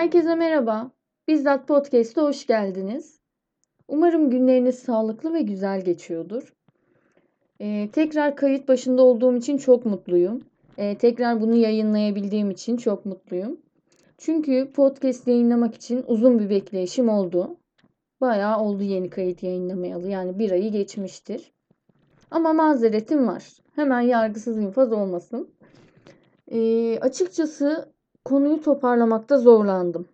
[0.00, 0.90] Herkese merhaba.
[1.28, 3.20] Bizzat Podcast'a hoş geldiniz.
[3.88, 6.54] Umarım günleriniz sağlıklı ve güzel geçiyordur.
[7.60, 10.42] Ee, tekrar kayıt başında olduğum için çok mutluyum.
[10.78, 13.60] Ee, tekrar bunu yayınlayabildiğim için çok mutluyum.
[14.18, 17.56] Çünkü podcast yayınlamak için uzun bir bekleyişim oldu.
[18.20, 20.08] Bayağı oldu yeni kayıt yayınlamayalı.
[20.08, 21.52] Yani bir ayı geçmiştir.
[22.30, 23.44] Ama mazeretim var.
[23.76, 25.50] Hemen yargısız infaz olmasın.
[26.52, 27.92] Ee, açıkçası
[28.24, 30.08] konuyu toparlamakta zorlandım.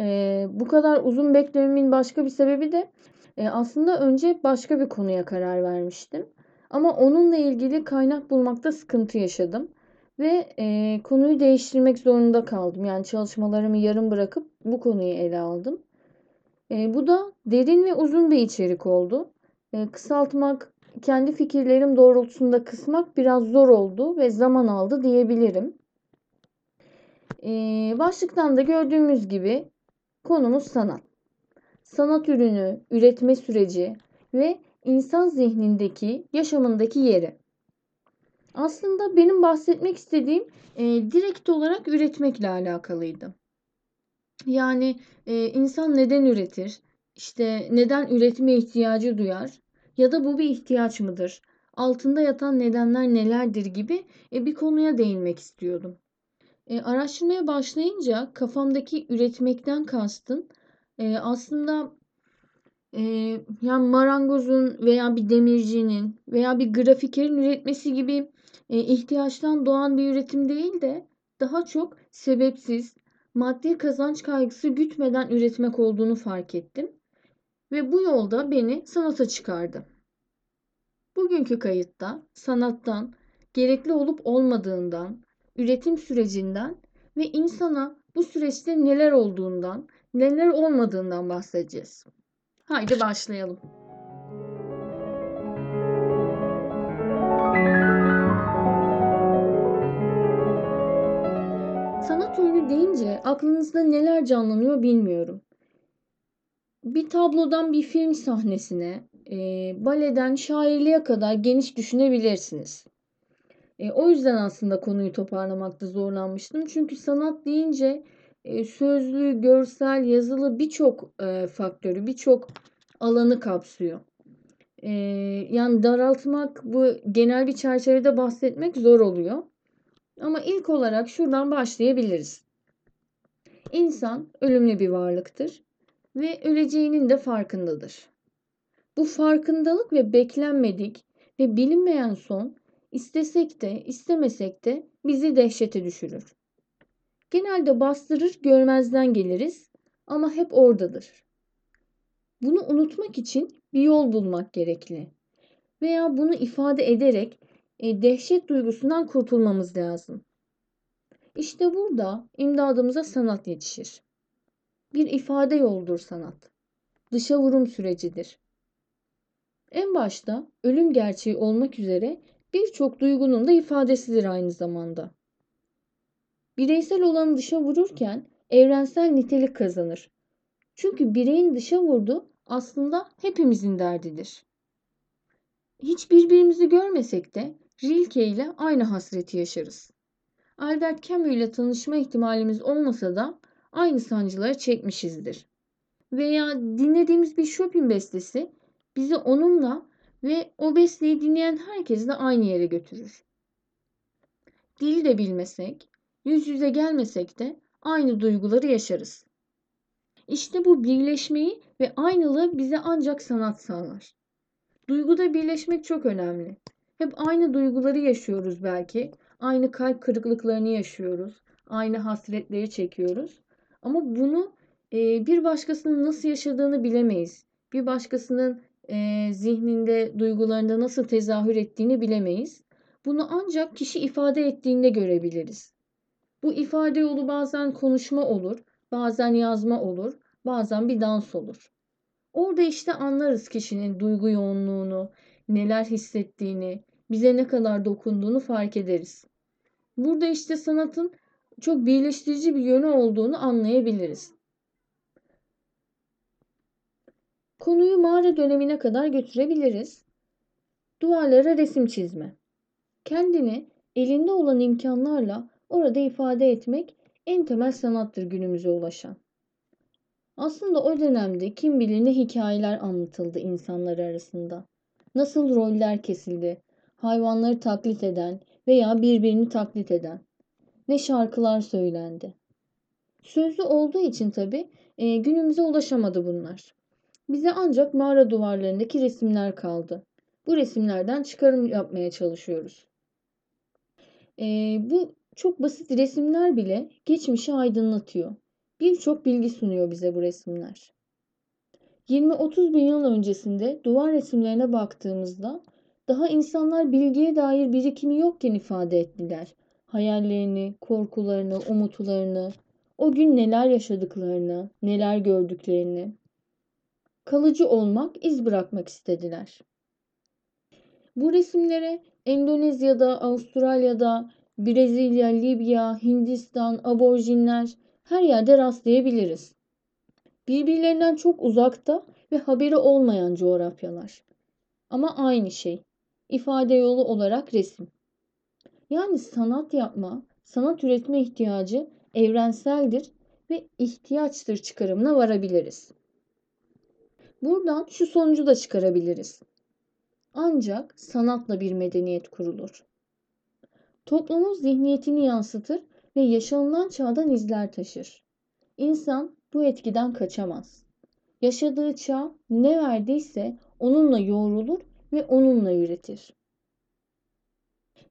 [0.00, 2.88] Ee, bu kadar uzun beklememin başka bir sebebi de
[3.36, 6.26] e, aslında önce başka bir konuya karar vermiştim.
[6.70, 9.68] Ama onunla ilgili kaynak bulmakta sıkıntı yaşadım.
[10.18, 12.84] Ve e, konuyu değiştirmek zorunda kaldım.
[12.84, 15.78] Yani çalışmalarımı yarım bırakıp bu konuyu ele aldım.
[16.70, 19.28] E, bu da derin ve uzun bir içerik oldu.
[19.72, 25.77] E, kısaltmak, kendi fikirlerim doğrultusunda kısmak biraz zor oldu ve zaman aldı diyebilirim.
[27.42, 27.50] E,
[27.98, 29.68] başlıktan da gördüğümüz gibi
[30.24, 31.02] konumuz sanat.
[31.82, 33.96] Sanat ürünü, üretme süreci
[34.34, 37.36] ve insan zihnindeki, yaşamındaki yeri.
[38.54, 40.44] Aslında benim bahsetmek istediğim
[40.76, 43.34] e, direkt olarak üretmekle alakalıydı.
[44.46, 46.80] Yani e, insan neden üretir?
[47.16, 49.50] İşte neden üretme ihtiyacı duyar?
[49.96, 51.42] Ya da bu bir ihtiyaç mıdır?
[51.74, 55.96] Altında yatan nedenler nelerdir gibi e, bir konuya değinmek istiyordum.
[56.68, 60.48] E, araştırmaya başlayınca kafamdaki üretmekten kastın
[60.98, 61.92] e, aslında
[62.92, 63.02] e,
[63.62, 68.30] yani marangozun veya bir demircinin veya bir grafikerin üretmesi gibi
[68.70, 71.06] e, ihtiyaçtan doğan bir üretim değil de
[71.40, 72.94] daha çok sebepsiz,
[73.34, 76.92] maddi kazanç kaygısı gütmeden üretmek olduğunu fark ettim.
[77.72, 79.86] Ve bu yolda beni sanata çıkardı.
[81.16, 83.14] Bugünkü kayıtta sanattan,
[83.52, 85.27] gerekli olup olmadığından,
[85.58, 86.76] üretim sürecinden
[87.16, 92.04] ve insana bu süreçte neler olduğundan, neler olmadığından bahsedeceğiz.
[92.64, 93.58] Haydi başlayalım.
[102.08, 105.40] Sanat ürünü deyince aklınızda neler canlanıyor bilmiyorum.
[106.84, 109.36] Bir tablodan bir film sahnesine, e,
[109.84, 112.86] baleden şairliğe kadar geniş düşünebilirsiniz.
[113.78, 116.66] E, o yüzden aslında konuyu toparlamakta zorlanmıştım.
[116.66, 118.02] Çünkü sanat deyince
[118.44, 122.48] e, sözlü, görsel, yazılı birçok e, faktörü, birçok
[123.00, 124.00] alanı kapsıyor.
[124.82, 124.90] E,
[125.50, 129.42] yani daraltmak, bu genel bir çerçevede bahsetmek zor oluyor.
[130.20, 132.44] Ama ilk olarak şuradan başlayabiliriz.
[133.72, 135.62] İnsan ölümlü bir varlıktır
[136.16, 138.08] ve öleceğinin de farkındadır.
[138.96, 141.04] Bu farkındalık ve beklenmedik
[141.38, 142.57] ve bilinmeyen son
[142.92, 146.36] istesek de istemesek de bizi dehşete düşürür.
[147.30, 149.70] Genelde bastırır görmezden geliriz
[150.06, 151.24] ama hep oradadır.
[152.42, 155.10] Bunu unutmak için bir yol bulmak gerekli.
[155.82, 157.38] Veya bunu ifade ederek
[157.78, 160.24] e, dehşet duygusundan kurtulmamız lazım.
[161.36, 164.02] İşte burada imdadımıza sanat yetişir.
[164.94, 166.50] Bir ifade yoldur sanat.
[167.12, 168.38] Dışa vurum sürecidir.
[169.70, 172.20] En başta ölüm gerçeği olmak üzere
[172.54, 175.10] birçok duygunun da ifadesidir aynı zamanda.
[176.56, 180.10] Bireysel olanı dışa vururken evrensel nitelik kazanır.
[180.74, 184.44] Çünkü bireyin dışa vurdu aslında hepimizin derdidir.
[185.82, 187.54] Hiç birbirimizi görmesek de
[187.84, 189.90] Rilke ile aynı hasreti yaşarız.
[190.58, 193.38] Albert Camus ile tanışma ihtimalimiz olmasa da
[193.72, 195.46] aynı sancıları çekmişizdir.
[196.12, 198.52] Veya dinlediğimiz bir Chopin bestesi
[198.96, 199.86] bizi onunla
[200.24, 203.24] ve o besteyi dinleyen herkesle aynı yere götürür.
[204.80, 205.88] Dili de bilmesek,
[206.24, 209.24] yüz yüze gelmesek de aynı duyguları yaşarız.
[210.28, 214.14] İşte bu birleşmeyi ve aynılığı bize ancak sanat sağlar.
[214.88, 216.56] Duyguda birleşmek çok önemli.
[216.98, 219.10] Hep aynı duyguları yaşıyoruz belki.
[219.40, 221.42] Aynı kalp kırıklıklarını yaşıyoruz.
[221.66, 223.42] Aynı hasretleri çekiyoruz.
[223.82, 224.52] Ama bunu
[224.92, 227.44] bir başkasının nasıl yaşadığını bilemeyiz.
[227.72, 232.62] Bir başkasının e, zihninde, duygularında nasıl tezahür ettiğini bilemeyiz.
[233.04, 235.74] Bunu ancak kişi ifade ettiğinde görebiliriz.
[236.42, 238.58] Bu ifade yolu bazen konuşma olur,
[238.92, 241.72] bazen yazma olur, bazen bir dans olur.
[242.32, 245.10] Orada işte anlarız kişinin duygu yoğunluğunu,
[245.48, 249.24] neler hissettiğini, bize ne kadar dokunduğunu fark ederiz.
[249.96, 251.12] Burada işte sanatın
[251.60, 254.37] çok birleştirici bir yönü olduğunu anlayabiliriz.
[257.68, 260.04] Konuyu mağara dönemine kadar götürebiliriz.
[261.02, 262.36] Duvarlara resim çizme.
[263.04, 263.66] Kendini
[263.96, 266.94] elinde olan imkanlarla orada ifade etmek
[267.26, 269.16] en temel sanattır günümüze ulaşan.
[270.36, 274.64] Aslında o dönemde kim bilir ne hikayeler anlatıldı insanlar arasında.
[275.14, 276.62] Nasıl roller kesildi,
[276.96, 280.20] hayvanları taklit eden veya birbirini taklit eden.
[280.88, 282.34] Ne şarkılar söylendi.
[283.22, 284.68] Sözlü olduğu için tabi
[284.98, 286.77] e, günümüze ulaşamadı bunlar.
[287.28, 290.02] Bize ancak mağara duvarlarındaki resimler kaldı.
[290.46, 292.86] Bu resimlerden çıkarım yapmaya çalışıyoruz.
[294.40, 294.44] E,
[294.90, 298.34] bu çok basit resimler bile geçmişi aydınlatıyor.
[298.80, 300.92] Birçok bilgi sunuyor bize bu resimler.
[302.08, 305.60] 20-30 bin yıl öncesinde duvar resimlerine baktığımızda
[306.08, 309.54] daha insanlar bilgiye dair birikimi yokken ifade ettiler.
[309.86, 312.52] Hayallerini, korkularını, umutlarını,
[312.98, 316.12] o gün neler yaşadıklarını, neler gördüklerini.
[317.28, 319.58] Kalıcı olmak, iz bırakmak istediler.
[321.16, 327.68] Bu resimlere Endonezya'da, Avustralya'da, Brezilya, Libya, Hindistan, aborjinler
[328.02, 329.52] her yerde rastlayabiliriz.
[330.48, 334.22] Birbirlerinden çok uzakta ve haberi olmayan coğrafyalar.
[334.90, 335.82] Ama aynı şey.
[336.28, 337.88] İfade yolu olarak resim.
[338.90, 343.10] Yani sanat yapma, sanat üretme ihtiyacı evrenseldir
[343.50, 345.97] ve ihtiyaçtır çıkarımına varabiliriz.
[347.42, 349.40] Buradan şu sonucu da çıkarabiliriz.
[350.34, 352.84] Ancak sanatla bir medeniyet kurulur.
[354.06, 355.82] Toplumun zihniyetini yansıtır
[356.16, 358.22] ve yaşanılan çağdan izler taşır.
[358.76, 360.82] İnsan bu etkiden kaçamaz.
[361.40, 364.80] Yaşadığı çağ ne verdiyse onunla yoğrulur
[365.12, 366.32] ve onunla üretir.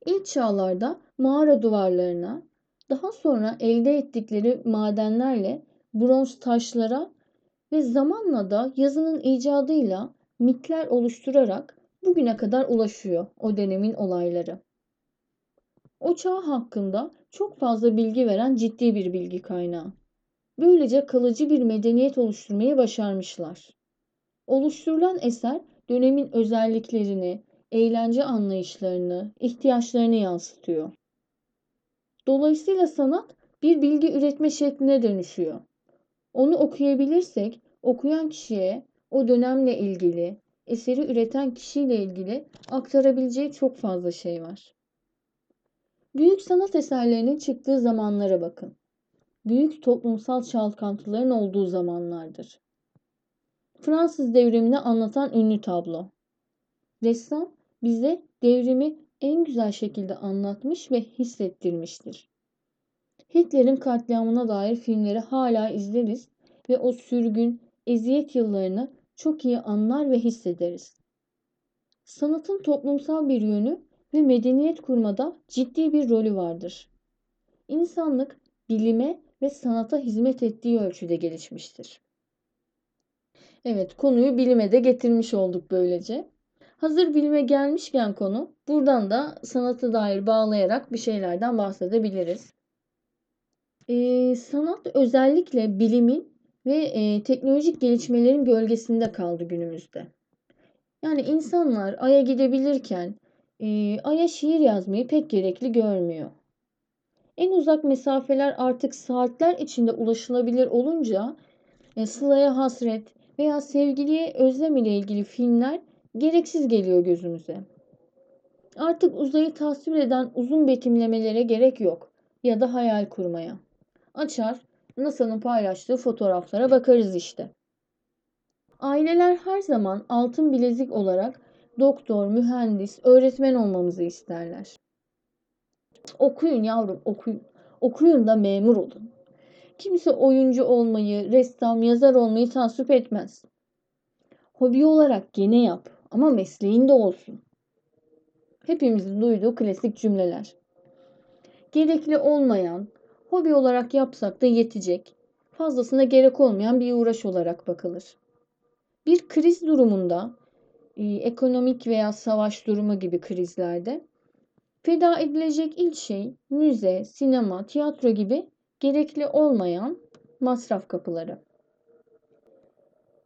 [0.06, 2.42] İlk çağlarda mağara duvarlarına,
[2.90, 7.12] daha sonra elde ettikleri madenlerle bronz taşlara
[7.72, 14.60] ve zamanla da yazının icadıyla mitler oluşturarak bugüne kadar ulaşıyor o dönemin olayları.
[16.00, 19.94] O çağ hakkında çok fazla bilgi veren ciddi bir bilgi kaynağı.
[20.60, 23.70] Böylece kalıcı bir medeniyet oluşturmayı başarmışlar.
[24.48, 30.92] Oluşturulan eser dönemin özelliklerini, eğlence anlayışlarını, ihtiyaçlarını yansıtıyor.
[32.28, 35.62] Dolayısıyla sanat bir bilgi üretme şekline dönüşüyor.
[36.38, 40.38] Onu okuyabilirsek okuyan kişiye o dönemle ilgili,
[40.68, 44.76] eseri üreten kişiyle ilgili aktarabileceği çok fazla şey var.
[46.16, 48.76] Büyük sanat eserlerinin çıktığı zamanlara bakın.
[49.46, 52.60] Büyük toplumsal çalkantıların olduğu zamanlardır.
[53.80, 56.10] Fransız devrimini anlatan ünlü tablo.
[57.04, 57.52] Ressam
[57.84, 62.30] bize devrimi en güzel şekilde anlatmış ve hissettirmiştir.
[63.36, 66.30] Hitler'in katliamına dair filmleri hala izleriz
[66.70, 70.98] ve o sürgün, eziyet yıllarını çok iyi anlar ve hissederiz.
[72.04, 73.82] Sanatın toplumsal bir yönü
[74.14, 76.90] ve medeniyet kurmada ciddi bir rolü vardır.
[77.68, 78.40] İnsanlık
[78.70, 82.02] bilime ve sanata hizmet ettiği ölçüde gelişmiştir.
[83.66, 86.30] Evet, konuyu bilime de getirmiş olduk böylece.
[86.78, 92.57] Hazır bilime gelmişken konu, buradan da sanata dair bağlayarak bir şeylerden bahsedebiliriz.
[93.90, 96.34] Ee, sanat özellikle bilimin
[96.66, 100.08] ve e, teknolojik gelişmelerin gölgesinde kaldı günümüzde.
[101.04, 103.16] Yani insanlar Ay'a gidebilirken
[103.60, 106.32] e, Ay'a şiir yazmayı pek gerekli görmüyor.
[107.38, 111.36] En uzak mesafeler artık saatler içinde ulaşılabilir olunca
[111.98, 113.04] e, Sıla'ya hasret
[113.40, 115.80] veya sevgiliye özlem ile ilgili filmler
[116.18, 117.58] gereksiz geliyor gözümüze.
[118.78, 122.12] Artık uzayı tasvir eden uzun betimlemelere gerek yok
[122.44, 123.67] ya da hayal kurmaya.
[124.18, 124.62] Açar,
[124.98, 127.50] NASA'nın paylaştığı fotoğraflara bakarız işte.
[128.80, 131.42] Aileler her zaman altın bilezik olarak
[131.80, 134.76] doktor, mühendis, öğretmen olmamızı isterler.
[136.20, 137.42] Okuyun yavrum, okuyun.
[137.82, 139.12] Okuyun da memur olun.
[139.78, 143.46] Kimse oyuncu olmayı, ressam, yazar olmayı tasvip etmez.
[144.54, 147.42] Hobi olarak gene yap ama mesleğin de olsun.
[148.66, 150.56] Hepimizin duyduğu klasik cümleler.
[151.72, 152.88] Gerekli olmayan,
[153.30, 155.16] hobi olarak yapsak da yetecek,
[155.52, 158.18] fazlasına gerek olmayan bir uğraş olarak bakılır.
[159.06, 160.36] Bir kriz durumunda,
[160.98, 164.02] e, ekonomik veya savaş durumu gibi krizlerde
[164.84, 169.98] feda edilecek ilk şey müze, sinema, tiyatro gibi gerekli olmayan
[170.40, 171.40] masraf kapıları.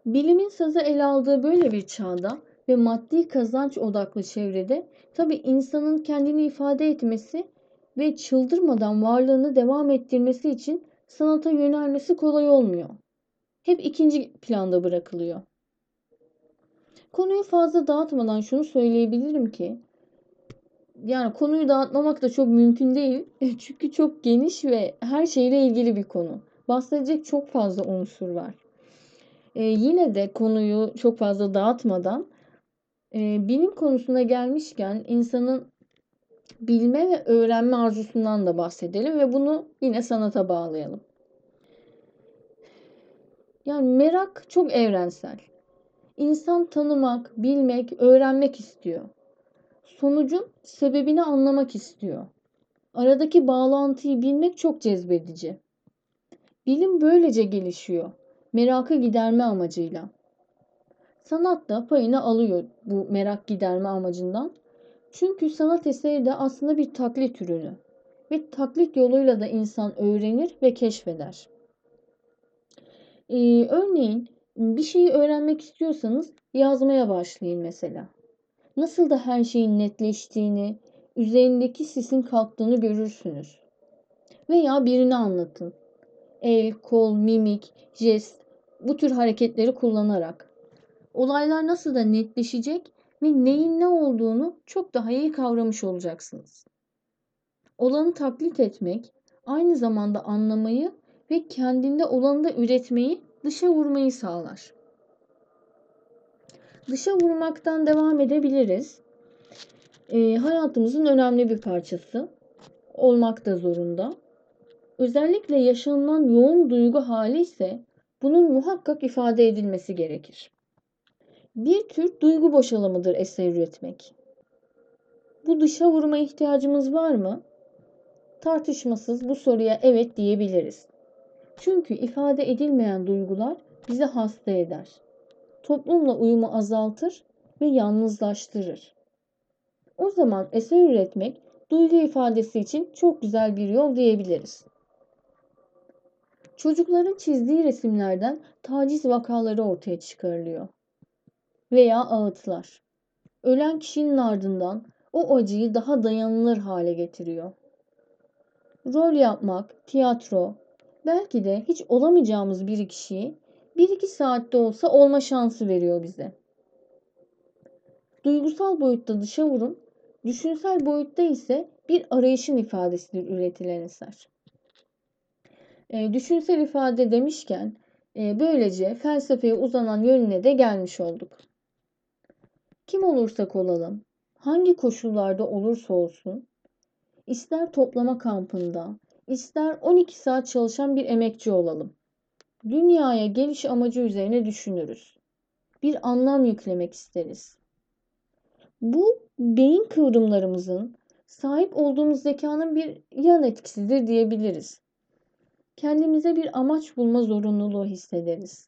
[0.05, 2.37] Bilimin sazı ele aldığı böyle bir çağda
[2.69, 7.47] ve maddi kazanç odaklı çevrede tabi insanın kendini ifade etmesi
[7.97, 12.89] ve çıldırmadan varlığını devam ettirmesi için sanata yönelmesi kolay olmuyor.
[13.63, 15.41] Hep ikinci planda bırakılıyor.
[17.11, 19.79] Konuyu fazla dağıtmadan şunu söyleyebilirim ki
[21.05, 23.25] yani konuyu dağıtmamak da çok mümkün değil.
[23.59, 26.39] Çünkü çok geniş ve her şeyle ilgili bir konu.
[26.67, 28.53] Bahsedecek çok fazla unsur var.
[29.55, 32.25] Ee, yine de konuyu çok fazla dağıtmadan
[33.15, 35.70] e, bilim konusuna gelmişken insanın
[36.61, 41.01] bilme ve öğrenme arzusundan da bahsedelim ve bunu yine sanata bağlayalım.
[43.65, 45.39] Yani merak çok evrensel.
[46.17, 49.01] İnsan tanımak, bilmek, öğrenmek istiyor.
[49.83, 52.25] Sonucun sebebini anlamak istiyor.
[52.93, 55.57] Aradaki bağlantıyı bilmek çok cezbedici.
[56.65, 58.11] Bilim böylece gelişiyor.
[58.53, 60.09] Merakı giderme amacıyla.
[61.23, 64.51] Sanat da payını alıyor bu merak giderme amacından.
[65.11, 67.73] Çünkü sanat eseri de aslında bir taklit ürünü.
[68.31, 71.47] Ve taklit yoluyla da insan öğrenir ve keşfeder.
[73.29, 74.27] Ee, örneğin
[74.57, 78.07] bir şeyi öğrenmek istiyorsanız yazmaya başlayın mesela.
[78.77, 80.77] Nasıl da her şeyin netleştiğini,
[81.15, 83.59] üzerindeki sisin kalktığını görürsünüz.
[84.49, 85.73] Veya birini anlatın.
[86.41, 88.35] El, kol, mimik, jest
[88.81, 90.49] bu tür hareketleri kullanarak.
[91.13, 92.91] Olaylar nasıl da netleşecek
[93.23, 96.65] ve neyin ne olduğunu çok daha iyi kavramış olacaksınız.
[97.77, 99.13] Olanı taklit etmek
[99.45, 100.91] aynı zamanda anlamayı
[101.31, 104.73] ve kendinde olanı da üretmeyi, dışa vurmayı sağlar.
[106.89, 109.01] Dışa vurmaktan devam edebiliriz.
[110.09, 112.29] E, hayatımızın önemli bir parçası.
[112.93, 114.13] Olmak da zorunda.
[114.97, 117.85] Özellikle yaşanılan yoğun duygu hali ise
[118.21, 120.51] bunun muhakkak ifade edilmesi gerekir.
[121.55, 124.13] Bir tür duygu boşalımıdır eser üretmek.
[125.45, 127.41] Bu dışa vurma ihtiyacımız var mı?
[128.41, 130.85] Tartışmasız bu soruya evet diyebiliriz.
[131.57, 134.89] Çünkü ifade edilmeyen duygular bizi hasta eder.
[135.63, 137.23] Toplumla uyumu azaltır
[137.61, 138.93] ve yalnızlaştırır.
[139.97, 141.41] O zaman eser üretmek
[141.71, 144.65] duygu ifadesi için çok güzel bir yol diyebiliriz.
[146.57, 150.67] Çocukların çizdiği resimlerden taciz vakaları ortaya çıkarılıyor.
[151.71, 152.81] Veya ağıtlar.
[153.43, 157.51] Ölen kişinin ardından o acıyı daha dayanılır hale getiriyor.
[158.85, 160.55] Rol yapmak, tiyatro,
[161.05, 163.35] belki de hiç olamayacağımız bir kişiyi
[163.77, 166.31] bir iki saatte olsa olma şansı veriyor bize.
[168.23, 169.79] Duygusal boyutta dışa vurum,
[170.25, 174.27] düşünsel boyutta ise bir arayışın ifadesidir üretilen eser.
[175.89, 177.75] E, düşünsel ifade demişken
[178.15, 181.50] e, böylece felsefeye uzanan yönüne de gelmiş olduk.
[182.87, 184.05] Kim olursak olalım,
[184.37, 186.47] hangi koşullarda olursa olsun,
[187.27, 188.95] ister toplama kampında,
[189.27, 191.93] ister 12 saat çalışan bir emekçi olalım.
[192.69, 195.17] Dünyaya geliş amacı üzerine düşünürüz.
[195.83, 197.57] Bir anlam yüklemek isteriz.
[198.81, 200.95] Bu beyin kıvrımlarımızın
[201.25, 204.81] sahip olduğumuz zekanın bir yan etkisidir diyebiliriz.
[205.75, 208.67] Kendimize bir amaç bulma zorunluluğu hissederiz.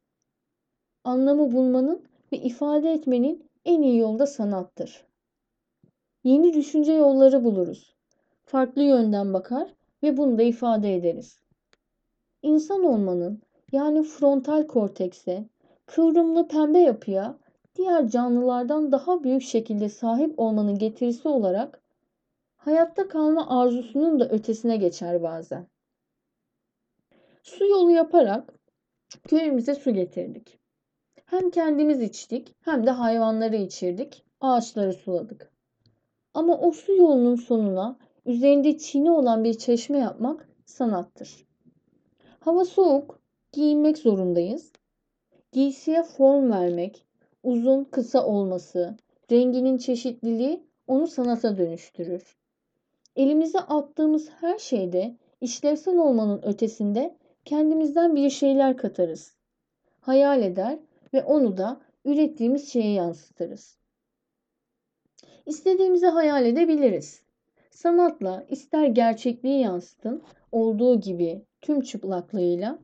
[1.03, 5.05] Anlamı bulmanın ve ifade etmenin en iyi yolu da sanattır.
[6.23, 7.95] Yeni düşünce yolları buluruz.
[8.45, 11.39] Farklı yönden bakar ve bunu da ifade ederiz.
[12.41, 13.41] İnsan olmanın
[13.71, 15.45] yani frontal kortekse,
[15.85, 17.37] kıvrımlı pembe yapıya
[17.75, 21.81] diğer canlılardan daha büyük şekilde sahip olmanın getirisi olarak
[22.55, 25.67] hayatta kalma arzusunun da ötesine geçer bazen.
[27.43, 28.53] Su yolu yaparak
[29.27, 30.62] köyümüze su getirdik.
[31.33, 35.51] Hem kendimiz içtik hem de hayvanları içirdik, ağaçları suladık.
[36.33, 41.45] Ama o su yolunun sonuna üzerinde çiğne olan bir çeşme yapmak sanattır.
[42.39, 43.19] Hava soğuk,
[43.51, 44.71] giyinmek zorundayız.
[45.51, 47.05] Giysiye form vermek,
[47.43, 48.97] uzun kısa olması,
[49.31, 52.37] renginin çeşitliliği onu sanata dönüştürür.
[53.15, 59.35] Elimize attığımız her şeyde işlevsel olmanın ötesinde kendimizden bir şeyler katarız.
[59.99, 60.79] Hayal eder
[61.13, 63.77] ve onu da ürettiğimiz şeye yansıtırız.
[65.45, 67.21] İstediğimizi hayal edebiliriz.
[67.71, 72.79] Sanatla ister gerçekliği yansıtın olduğu gibi tüm çıplaklığıyla,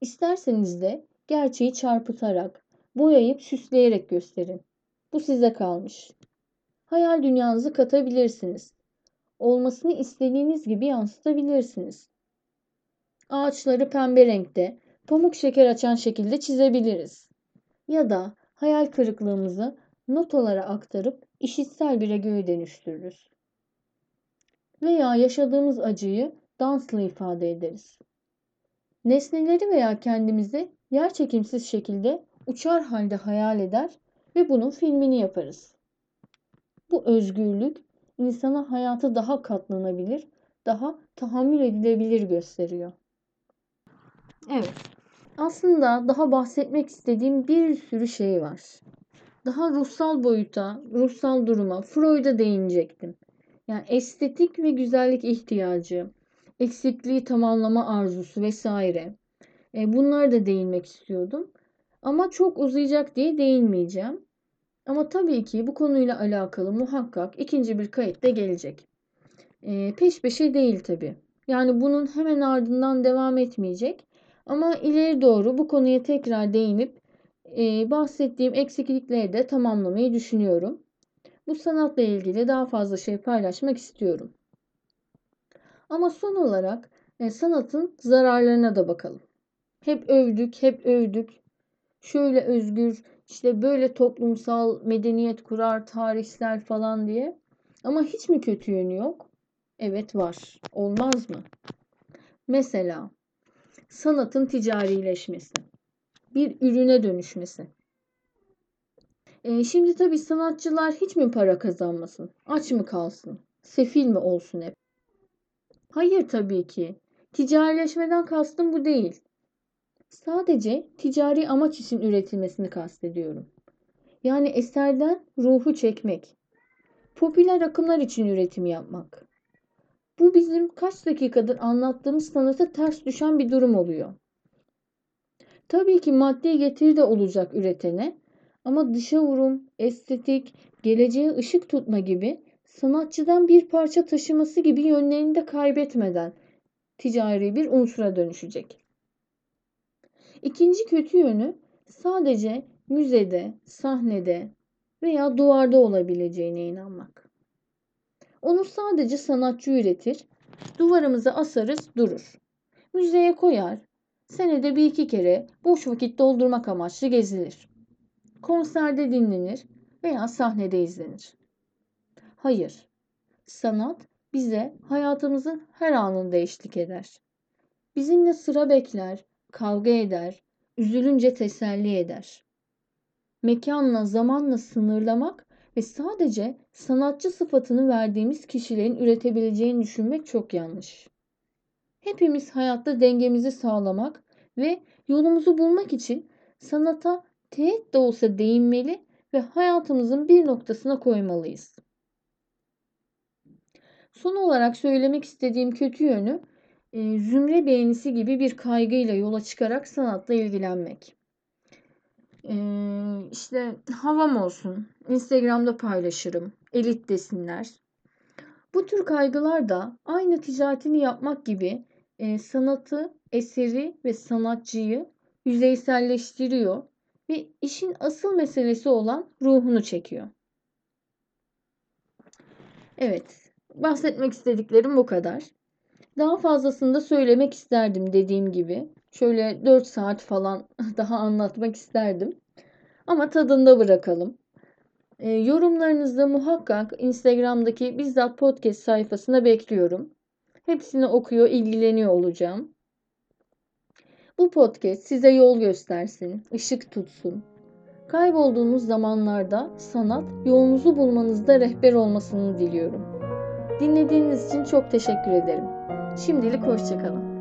[0.00, 2.64] isterseniz de gerçeği çarpıtarak,
[2.94, 4.60] boyayıp süsleyerek gösterin.
[5.12, 6.10] Bu size kalmış.
[6.84, 8.72] Hayal dünyanızı katabilirsiniz.
[9.38, 12.08] Olmasını istediğiniz gibi yansıtabilirsiniz.
[13.28, 17.31] Ağaçları pembe renkte, pamuk şeker açan şekilde çizebiliriz.
[17.92, 19.76] Ya da hayal kırıklığımızı
[20.08, 23.30] notalara aktarıp işitsel bir ögeye dönüştürürüz.
[24.82, 27.98] Veya yaşadığımız acıyı dansla ifade ederiz.
[29.04, 33.90] Nesneleri veya kendimizi yerçekimsiz şekilde uçar halde hayal eder
[34.36, 35.74] ve bunun filmini yaparız.
[36.90, 37.76] Bu özgürlük
[38.18, 40.28] insana hayata daha katlanabilir,
[40.66, 42.92] daha tahammül edilebilir gösteriyor.
[44.50, 45.01] Evet.
[45.38, 48.60] Aslında daha bahsetmek istediğim bir sürü şey var.
[49.44, 53.14] Daha ruhsal boyuta, ruhsal duruma, Freud'a değinecektim.
[53.68, 56.06] Yani estetik ve güzellik ihtiyacı,
[56.60, 59.14] eksikliği tamamlama arzusu vesaire.
[59.74, 61.50] E, bunlara da değinmek istiyordum.
[62.02, 64.20] Ama çok uzayacak diye değinmeyeceğim.
[64.86, 68.88] Ama tabii ki bu konuyla alakalı muhakkak ikinci bir kayıt da gelecek.
[69.62, 71.14] E, peş peşe değil tabii.
[71.48, 74.11] Yani bunun hemen ardından devam etmeyecek.
[74.46, 77.00] Ama ileri doğru bu konuya tekrar değinip
[77.58, 80.82] e, bahsettiğim eksiklikleri de tamamlamayı düşünüyorum.
[81.46, 84.34] Bu sanatla ilgili daha fazla şey paylaşmak istiyorum.
[85.88, 89.22] Ama son olarak e, sanatın zararlarına da bakalım.
[89.84, 91.30] Hep övdük, hep övdük.
[92.00, 97.38] Şöyle özgür, işte böyle toplumsal medeniyet kurar, tarihsel falan diye.
[97.84, 99.26] Ama hiç mi kötü yönü yok?
[99.78, 100.60] Evet var.
[100.72, 101.36] Olmaz mı?
[102.48, 103.10] Mesela
[103.92, 105.54] sanatın ticarileşmesi,
[106.34, 107.66] bir ürüne dönüşmesi.
[109.44, 112.30] E, şimdi tabii sanatçılar hiç mi para kazanmasın?
[112.46, 113.40] Aç mı kalsın?
[113.62, 114.74] Sefil mi olsun hep?
[115.90, 116.96] Hayır tabii ki.
[117.32, 119.20] Ticarileşmeden kastım bu değil.
[120.08, 123.46] Sadece ticari amaç için üretilmesini kastediyorum.
[124.24, 126.36] Yani eserden ruhu çekmek.
[127.14, 129.31] Popüler akımlar için üretim yapmak.
[130.22, 134.14] Bu bizim kaç dakikadır anlattığımız sanata ters düşen bir durum oluyor.
[135.68, 138.16] Tabii ki maddi getiri de olacak üretene
[138.64, 145.44] ama dışa vurum, estetik, geleceğe ışık tutma gibi sanatçıdan bir parça taşıması gibi yönlerini de
[145.44, 146.32] kaybetmeden
[146.98, 148.78] ticari bir unsura dönüşecek.
[150.42, 151.56] İkinci kötü yönü
[151.88, 154.48] sadece müzede, sahnede
[155.02, 157.31] veya duvarda olabileceğine inanmak.
[158.42, 160.24] Onu sadece sanatçı üretir,
[160.78, 162.40] duvarımıza asarız durur.
[162.94, 163.78] Müzeye koyar,
[164.28, 167.68] senede bir iki kere boş vakit doldurmak amaçlı gezilir.
[168.42, 169.66] Konserde dinlenir
[170.04, 171.34] veya sahnede izlenir.
[172.36, 172.88] Hayır,
[173.46, 173.96] sanat
[174.32, 177.20] bize hayatımızın her anında eşlik eder.
[177.96, 180.42] Bizimle sıra bekler, kavga eder,
[180.76, 182.44] üzülünce teselli eder.
[183.42, 191.08] Mekanla, zamanla sınırlamak ve sadece sanatçı sıfatını verdiğimiz kişilerin üretebileceğini düşünmek çok yanlış.
[192.00, 194.22] Hepimiz hayatta dengemizi sağlamak
[194.58, 199.00] ve yolumuzu bulmak için sanata teğet de olsa değinmeli
[199.34, 201.78] ve hayatımızın bir noktasına koymalıyız.
[204.12, 206.40] Son olarak söylemek istediğim kötü yönü
[206.92, 211.21] e, zümre beğenisi gibi bir kaygıyla yola çıkarak sanatla ilgilenmek.
[212.48, 212.54] E,
[213.32, 217.70] işte havam olsun, Instagram'da paylaşırım, elit desinler.
[218.74, 221.84] Bu tür kaygılar da aynı ticaretini yapmak gibi
[222.18, 225.08] e, sanatı, eseri ve sanatçıyı
[225.44, 226.82] yüzeyselleştiriyor
[227.30, 230.28] ve işin asıl meselesi olan ruhunu çekiyor.
[232.98, 235.42] Evet, bahsetmek istediklerim bu kadar.
[236.18, 238.88] Daha fazlasını da söylemek isterdim dediğim gibi.
[239.12, 240.64] Şöyle 4 saat falan
[240.96, 242.36] daha anlatmak isterdim.
[243.06, 244.38] Ama tadında bırakalım.
[245.18, 250.10] E, yorumlarınızı muhakkak Instagram'daki bizzat podcast sayfasına bekliyorum.
[250.66, 252.74] Hepsini okuyor, ilgileniyor olacağım.
[254.38, 257.42] Bu podcast size yol göstersin, ışık tutsun.
[258.08, 263.06] Kaybolduğunuz zamanlarda sanat yolunuzu bulmanızda rehber olmasını diliyorum.
[263.80, 265.64] Dinlediğiniz için çok teşekkür ederim.
[266.26, 267.31] Şimdilik hoşçakalın.